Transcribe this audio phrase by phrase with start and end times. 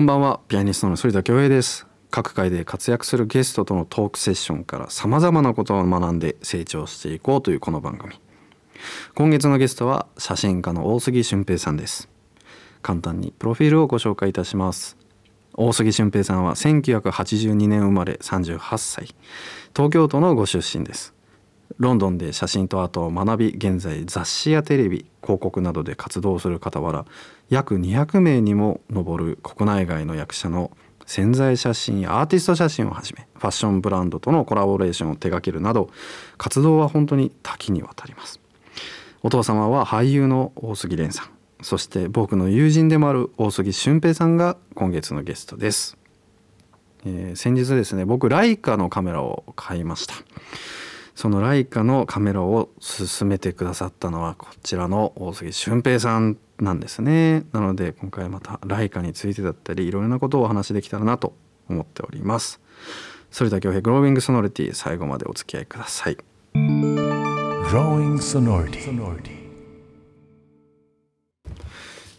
[0.00, 0.40] こんばんは。
[0.48, 1.86] ピアニストの反田恭平です。
[2.10, 8.18] 各界で活躍するゲストとのトークセッションからさまざまなことを学んで成長していこうというこの番組。
[9.14, 12.08] 今月のゲストは写真家の大杉俊平さんです。
[12.80, 14.96] 簡単にプロフィールをご紹介いたします。
[15.52, 19.14] 大杉俊平さんは1982年生まれ38歳。
[19.76, 21.12] 東京都のご出身です。
[21.80, 27.06] ロンドンで写真とアートを学び現在雑誌やテレビ広告などで活動する傍ら
[27.48, 30.70] 約200名にも上る国内外の役者の
[31.06, 35.88] 潜在写真やアーティスト写真をはじめファッションブランドとのコラボレーションを手掛けるなど
[36.36, 38.40] 活動は本当に多岐にわたります。
[39.22, 41.30] お父様は俳優の大杉蓮さん
[41.62, 45.98] そして僕の友人でもある大杉俊平さんが今月のゲストです、
[47.04, 50.14] えー、先日ですね僕ライカのカメラを買いました。
[51.14, 57.44] そのライカのカメラを勧めてくださったのはこちらの大杉俊平さんなんですね。
[57.52, 61.34] なので今回またライカについてだったりいろいろなことをお話しできたらなと
[61.68, 62.60] 思っております。
[63.30, 66.16] それでは恭平グロービングソノリティ最後までお付き合いください。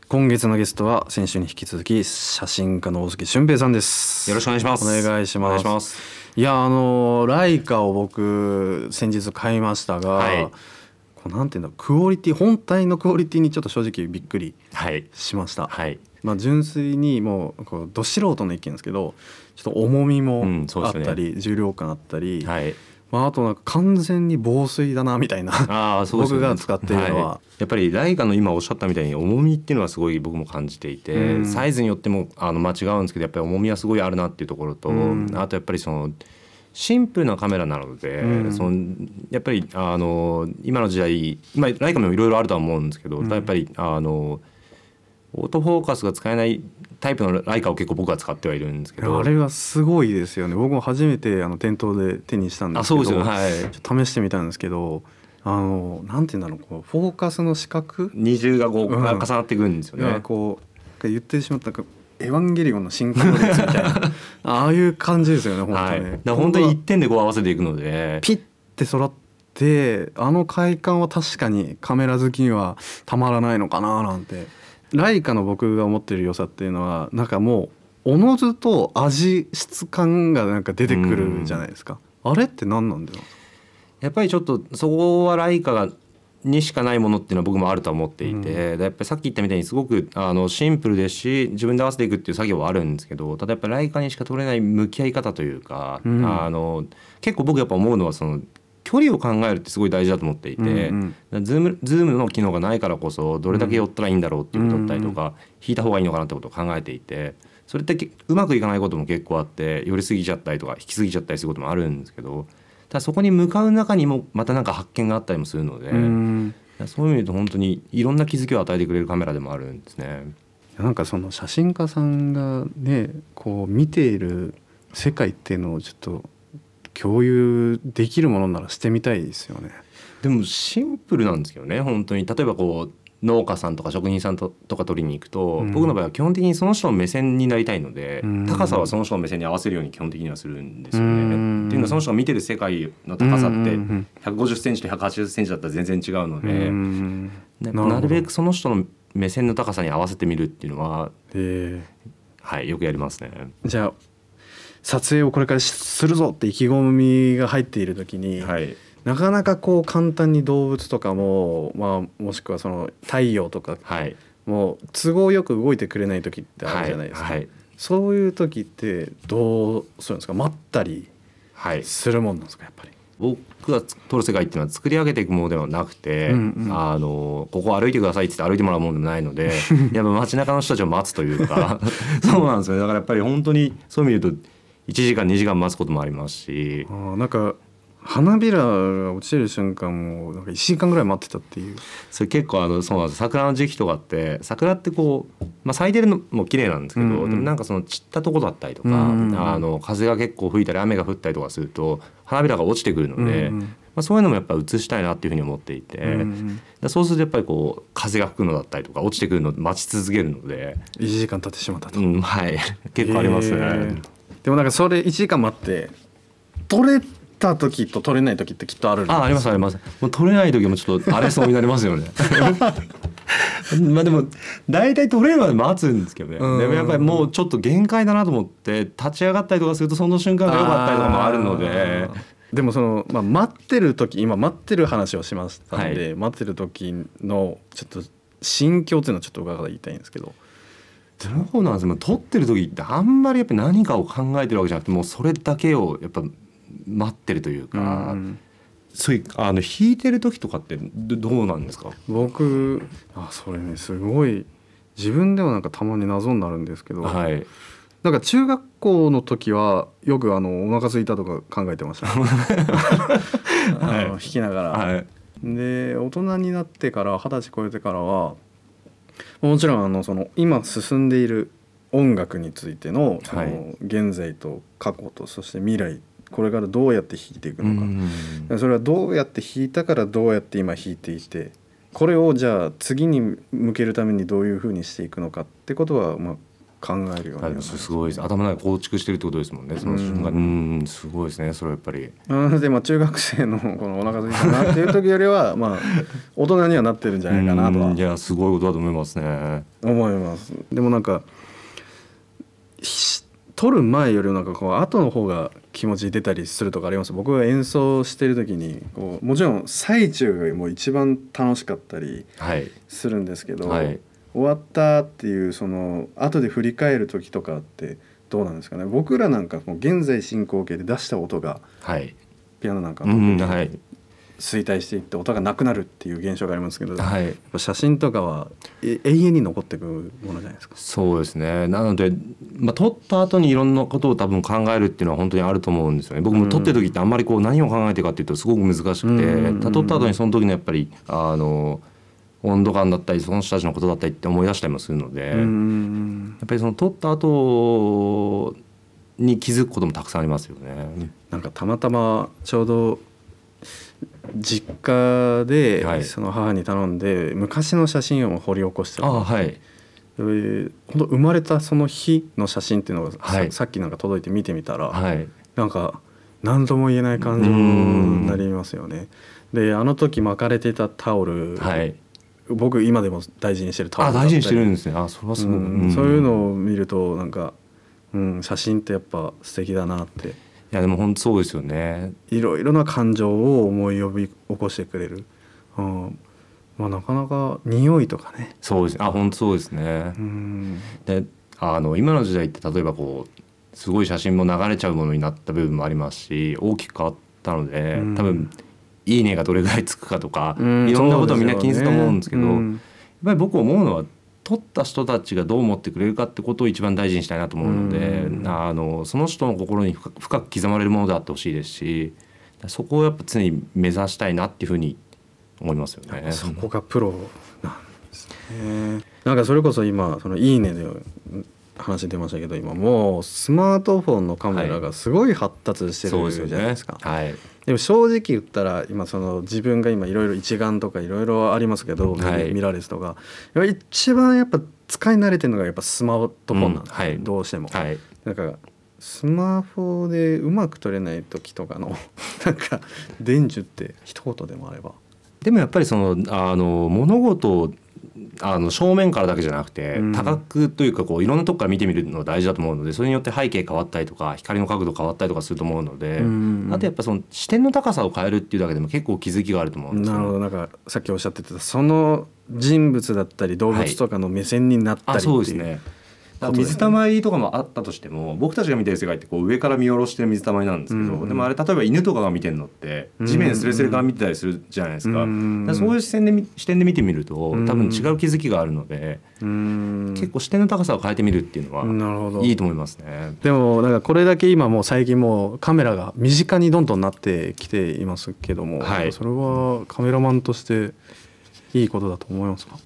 [0.08, 4.30] 今月のゲストは先週に引き続き写真家の大杉俊平さんです。
[4.30, 4.84] よろしくお願いします。
[4.84, 10.46] お願いしますいやあのライカを僕先日買いましたが、はい、
[11.16, 14.56] こうなんていうんだクオリティ本体のクオリティにちょっと正直びっくり
[15.14, 19.14] しました、はい、まあ純粋にもうこうど素人の意見ですけど
[19.56, 22.74] ちょっと重みもあったり、うんね、重量感あったり、はい
[23.12, 25.52] まあ、あとなんか完全に防水だなみたいな
[26.00, 36.12] あそう、ね、僕が使っているのは、はい、やっぱりライカの今おっしゃったみたいに重みっていうのはすごい僕も感じていて、うん、サイズによってもあの間違うんですけどやっぱり重みはすごいあるなっていうところと、うん、あとやっぱりその
[36.74, 38.96] シンプルなカメラなので、うん、その
[39.30, 44.40] やっぱりあの今の時代今ライカもいろいろあるとは思うんですけど、やっぱりあの
[45.34, 46.62] オートフォーカスが使えない
[47.00, 49.20] タイプのライカを結構僕は使ってはいるんですけど。
[49.20, 50.56] あれはすごいですよね。
[50.56, 53.02] 僕も初めてあの店頭で手にしたんですけど。
[53.02, 55.04] あそうですよ、はい、ちょっと試してみたんですけど
[55.44, 58.12] あのなんていうんだろうこうフォーカスの四角？
[58.14, 60.20] 二重がこう、うん、重なっていくんですよね。
[60.22, 60.60] こ
[61.04, 64.02] う言ってしまったエヴァンゲリオンの進行列みたいな。
[64.44, 68.20] ああいう感じですよね本当に、はい、本当に一点でこう合わせていくので。
[68.22, 68.42] ピッ
[68.76, 69.12] て揃っ
[69.54, 74.46] てあの快感は確かにカメラ好きにはたまらないのかななんて
[74.94, 77.70] ライカの僕が思ってる良さっていうのはなんかも
[78.06, 83.24] うおのずと味質感がなんか出てくるじゃないですか、あれって何なんだろう？
[84.02, 85.90] やっぱりちょっとそこはライカが
[86.44, 96.86] にしかないものっていうのは僕もあると思っていて、うん、やっぱりさっき言ったみたいにすごくあのシンプルですし自分で合わせていくっていう作業はあるんですけどただやっぱライカにしか取れない向き合い方というか、うん、あの
[97.22, 98.42] 結構僕やっぱ思うのはその
[98.92, 105.34] 距離を考えるってすごい大事だと思っていて、うんうん、ズームズームの機能がないからこそどれだけ寄ったらいいんだろうっていうことだったりとか、うんうん、
[105.66, 107.36] 引いた方がいいのかなってことを考えていて
[107.68, 112.48] それってうまくいかないことも結構あって寄りすぎちゃったりとか引きすぎちゃったりすることもあるんですけど
[112.90, 116.54] ただそこに向かう中にもまた何か発見があったりもするので、うん、
[116.86, 120.34] そういう意味で本当にいろんな気づきを与えてくれるカメラでもあるんですね。
[120.78, 124.56] なんかその写真家さんがねこう見ている
[124.94, 126.24] 世界っていうのをちょっと
[127.02, 129.72] 共有できるものならしてみたいですよね。
[130.22, 132.28] でもシンプルなんですけどね本当に。
[132.28, 141.10] 例えばこう農家さんとか職人さんとか取りに行くと、うん、僕の場合は基本的にその人の目線になりたいので、うん、高さはその人の目線に合わせるように基本的にはするんですよね。
[141.10, 151.12] うん、っていうのはその人が見てる世界の高さって1 5 0ンチと1 8 0ンチだったら全然違うので、なるべくその人の目線の高さに合わせてみるっていうのは、
[152.42, 153.32] はい、よくやりますね。
[153.66, 153.94] じゃあ
[154.84, 164.16] 撮影をこれからするぞって意気込みが入っている時に、はい、なかなかこう簡単に動物とかも、まあ、もしくはその太陽とか、はい、
[164.46, 167.38] もう都合よく動いてくれない時ってあるじゃないですか、はい。
[167.38, 167.48] はい、
[167.78, 170.34] そういう時ってどうするんですか？
[170.34, 171.10] 待ったり
[171.84, 172.92] するもんなんですかやっぱり。
[173.20, 179.54] 僕が撮る世界っていうのは作り上げていくものではなくて、うんうん、あのここ歩いてくださいって言って歩いてもらうものでもないので
[179.94, 181.80] やっぱ街中の人たちを待つというか。
[182.24, 182.80] そうなんですよ。
[182.80, 184.50] だからやっぱり本当にそういう意味で言うと
[184.88, 186.88] 1時間2時間待つこともありますし。
[186.90, 187.56] あなんか
[188.04, 191.76] 花びらが落ちる瞬間もなんか1時間ぐらい待ってたっていう。
[192.10, 193.18] それ結構あのそうなんです。
[193.20, 203.68] 桜の時期とかって桜ってこう、まあ、咲いてるのも綺麗なんですけど、うんうん、でもなんかその散ったとこだったりとか、うんうん、あの風が結構吹いたり雨が降ったりとかすると花びらが落ちてくるので、うんうん、ま
[203.98, 212.58] あ、そういうのもやっぱ映したいなっていうふうに思っていて、うんうん、そうするとやっぱりこう風が吹くのだったりとか落ちてくるのを待ち続けるので1時間経ってしまったと、うん、はい。
[212.96, 214.02] 結構ありますね。
[214.44, 215.90] でもなんかそれ1時間待って
[216.68, 217.02] 取れ
[217.40, 219.78] た時と取れない時ってきっとあるあありますあります。
[220.00, 222.06] もう取れない時もちょっと荒れそうになりますよね。
[223.82, 224.26] まあでも
[224.70, 226.60] 大体取れるまで待つんですけどね、うん。
[226.60, 232.10] でもやっぱりもうちょっと限界だなと思って立ち上がったりとかするとその瞬間が良かったりとかもあるので。
[232.54, 236.16] でもその、まあ、待ってる時今待ってる話をしましたんで、はい。
[236.16, 236.94] 待ってる時
[237.24, 238.10] のちょっと
[238.42, 240.34] 心境っていうのをちょっと伺いたいんですけど
[241.54, 246.24] どうなんですか撮ってる時ってあんまりやっぱ何かを考えてるわけじゃなくてもうそれだけをやっぱ
[246.88, 248.40] 待ってるというか、うん。
[248.94, 251.92] そういうあの弾いてる時とかってどどうなんですか？
[252.10, 252.82] 僕
[253.16, 254.46] あそれねすごい
[254.98, 257.46] 自分でもなんかたまに謎になるんですけど、はい。
[258.04, 262.08] なんか中学校の時はよくあのお腹空いたとか考えてました、
[263.80, 264.70] あの弾きながら。
[264.72, 265.08] はい。
[265.44, 268.36] で大人になってから二十歳超えてからは
[269.42, 271.52] もちろんあのその今進んでいる
[271.92, 273.78] 音楽についてのそのはい。
[273.86, 276.00] 現在と過去とそして未来
[276.32, 281.52] これからどうやって弾いていくのか、うんそれはどうやって弾いたからどうやって今弾いていて
[281.94, 286.36] これをじゃあ次に向けるためにどういうふうにしていくのかってことはまあ
[286.82, 288.22] 考えるようにすすごいです。
[288.22, 289.78] 頭の中で構築してるってことですもんね。
[289.78, 290.30] その瞬間。
[290.32, 290.38] うう
[290.84, 291.54] んすごいですね。
[291.54, 292.10] それはやっぱり。
[292.28, 295.80] なのでまあ中学生の このお腹空いたなっていう時よりはまあ
[296.36, 297.88] 大人にはなってるんじゃないかなとは。
[297.92, 297.98] うん。
[297.98, 299.64] いやすごいことだと思いますね。
[299.84, 300.54] 思います。
[300.72, 301.22] でもなんか
[302.82, 303.24] ひ
[303.56, 307.14] 撮る前よりもなんかこう後の方が気持ち出たりするとかあります？
[307.14, 312.72] 僕が演奏してる時にこうもちろん最中がもう一番楽しかったりはい。
[312.88, 314.00] するんですけど、はい
[314.34, 317.98] 終わったっていうその後で振り返る時とかって
[318.30, 318.86] どうなんですかね？
[318.86, 322.16] 僕らなんかもう現在進行形で出した音がはい。
[322.60, 323.72] ピアノなんか特うんにはい。
[324.40, 327.36] 衰退していって音がなくなるっていう現象がありますけど、はい。
[327.52, 328.48] ぱ写真とかは
[328.82, 330.76] え永遠に残っていくものじゃないですか？
[330.78, 331.68] そうですね。
[331.68, 332.12] なので、
[332.56, 336.22] まあ、撮った後にいろんなことを多分考えるっていうのは本当にあると思うんですよね。
[336.22, 339.60] 僕も撮ってる時ってあんまりこう何を考えてるかっていうとすごく難しくて、うん。
[339.60, 341.82] 撮った後にその時のやっぱりあの
[342.44, 348.56] 温度感だったりその人たちのことだったりって思い出したりもするので、うんやっぱりその撮った後
[349.18, 351.12] に気づくこともたくさんありますよね。
[351.30, 353.00] なんかたまたまちょうど
[354.36, 356.04] 実家ではい。
[356.04, 359.60] その母に頼んで昔の写真を掘り起こしてあはい。
[360.18, 363.52] 本当生まれたその日の写真っていうのがさ,、はい。
[363.52, 365.28] さっきなんか届いて見てみたら、はい。
[365.56, 366.00] なんか
[366.44, 369.08] 何とも言えない感情になりますよね。
[369.54, 371.96] であの時巻かれてたタオル、はい。
[372.56, 374.98] 僕今でも大事にしてるタオあル大事にしてるんですね。
[374.98, 375.88] あそれはすごく、うん。
[375.88, 375.92] ん。
[375.92, 377.54] そういうのを見るとなんか、
[378.14, 380.30] うん、写真ってやっぱ素敵だなって。
[380.30, 380.34] い
[380.72, 382.14] やでも本当そうですよね。
[382.30, 385.26] いろいろな感情を思い呼び起こしてくれる、
[385.78, 386.20] うん。
[386.78, 389.04] まあ、なかなか匂いとかね、そうです。
[389.04, 390.14] あ本当そうですね。
[390.18, 390.22] う。
[390.22, 391.26] ん、で
[391.60, 398.16] あの今の時代って例えばこうすごい写真も流れちゃうものになった部分もありますし大きく変わったので、うん。
[398.16, 398.50] 多分
[399.06, 402.80] 「いいね」がどれぐらいつくかとか、うんいろんなことをみんな気にすると思うんですけど、やっそうよね
[403.24, 404.06] ぱり僕思うのは
[404.44, 412.14] 撮った人たちがどう思ってくれるかってことを一番大事にしたいなと思うので、うんあのその人の心に深く刻まれるものであってほしいですし
[412.68, 414.98] そこをやっぱ常に目指したいなっていうふうに
[415.60, 416.24] 思いますよね。
[416.26, 417.14] うんそこがプロ
[417.62, 417.74] なん
[418.10, 419.04] ですね。
[419.24, 420.86] なんかそれこそ今そのいいねで
[421.82, 426.98] 話出ましたけど今もうスマートフォンのカメラがすごい発達してるじゃないですか。
[427.02, 427.36] はい
[427.66, 433.18] でも正直言ったら今その自分が今いろいろ一眼とかいろいろありますけど、はいミラーレスとか
[433.54, 437.70] 一番やっぱ使い慣れてるのがやっぱスマートフォンなんです、うんはいどうしても。
[437.72, 438.58] はいなんか
[439.00, 441.98] スマホでうまく撮れない時とかの
[442.46, 442.82] なんか
[443.20, 444.94] 伝授って一言でもあれば。
[445.42, 447.74] でもやっぱりそのあの物事を
[448.42, 450.12] あの正面からだけじゃなくて、うん。
[450.14, 460.14] 多角というかこういろんなとこから見てみるの大事だと思うのでそれによって背景変わったりとか光の角度変わったりとかすると思うので、うんあとやっぱその視点の高さを変えるっていうだけでも結構気づきがあると思うんですよ。
[460.14, 460.40] なるほど。
[460.40, 465.80] なんかさっきおっしゃってたその人物だったり動物とかの目線になったりあっていう、そうですね
[466.52, 483.36] 水たまりとかもあったとしても僕たちが見てる世界ってこう上から見下ろしてる水たまりなんですけど、うんうんでもあれ例えば犬とかが見てるのって地面スレスレから見てたりするじゃないですか,、うんだからそういう視線で見視点で見てみるとうん多分違う気づきがあるので、うーん結構視点の高さを変えてみるっていうのはいいと思いますね。
[483.44, 489.12] でもなんかこれだけ今もう最近もうカメラが身近にどんどんなってきていますけども、はい。
[489.12, 490.94] それはカメラマンとして
[491.74, 492.78] いいことだと思いますか？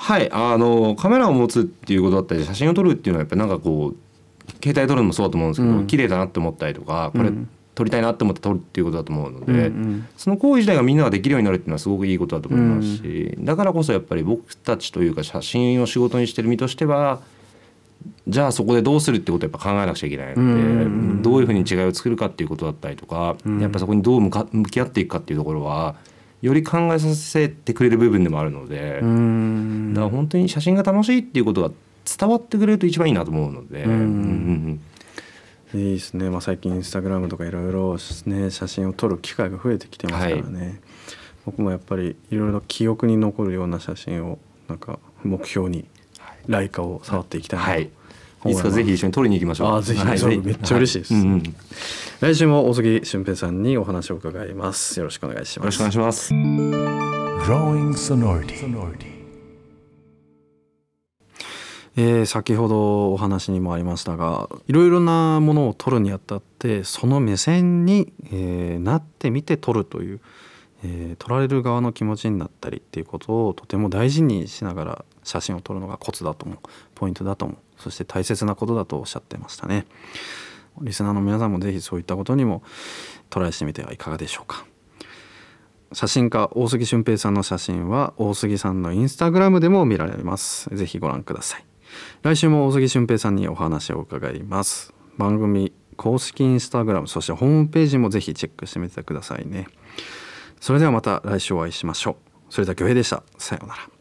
[0.00, 3.96] はいあのカメラを持つっていうことだったり写真を撮るっていうのはやっぱりなんかこう
[4.64, 5.86] 携帯撮るのもそうだと思うんですけど、うん。
[5.86, 7.48] 綺麗だなって思ったりとかこれうん。
[7.74, 17.20] 撮りたいなって思って撮るっていうことだと思うので、うんうんその行為自体がみんなができるようになるっていうのはすごくいいことだと思いますし、だからこそやっぱり僕たちというか写真を仕事にしてる身としては
[18.26, 20.44] じゃあそこでどうするってことをやっぱ考えなくちゃいけないので、う
[20.88, 21.22] ん。
[21.22, 23.60] どういうふうに違いを作るかっていうことだったりとか、うん。
[23.60, 25.96] やっぱそこにどう向か向き合っていくかっていうところは
[26.42, 29.94] より考えさせてくれる部分でもあるので、うん。
[29.94, 31.70] だから本当に写真が楽しいっていうことが
[32.18, 33.90] 伝わってくれると一番いいなと思うので、うん。
[33.90, 34.80] うんうん
[35.72, 38.50] いいですね、まあ、最近インスタグラムとかいろいろね。
[38.50, 40.80] 写真を撮る機会が増えてきてますからね、
[41.46, 45.86] 僕もやっぱりいろいろ記憶に残るような写真をなんか目標に
[46.48, 47.76] ライカを触っていきたいなとは
[48.48, 49.76] い、つかぜひ一緒に撮りに行きましょう。
[49.76, 51.14] あぜひはいめっちゃ嬉しいです。
[51.14, 51.38] はうんうん。
[51.38, 51.52] よ
[52.20, 54.98] 来週も大杉俊平さんにお話を伺います。
[54.98, 55.66] よろしくお願いします。
[55.66, 56.32] ろしくお願いします。
[56.32, 59.20] Growing sonority.
[61.96, 70.20] えー先ほどお話にもありましたがいろいろなものを撮るにあたってその目線に、えーなってみて撮るという、
[70.84, 76.58] えー撮られる側の気持ちになったりっていうことをとても大事にしながら写真を撮るのがコツだと思う。
[76.94, 79.86] ポイントだと思うそして大切なことだとおっしゃってましたね。
[80.80, 82.62] リスナーの皆さんもぜひそういったことにも
[83.28, 84.64] トライしてみてはいかがでしょうか。
[85.92, 90.70] 写真家大杉俊平さんの写真は大杉さんのインスタグラムでも見られます。
[90.74, 91.64] ぜひご覧ください。
[92.22, 94.94] 来週も大杉俊平さんにお話を伺います。
[95.18, 99.66] 番組公式インスタグラムそしてホームページもぜひチェックしてみてくださいね。
[100.60, 102.16] それではまた来週お会いしましょう。
[102.50, 103.22] それでは恭平でした。
[103.38, 103.99] さようなら。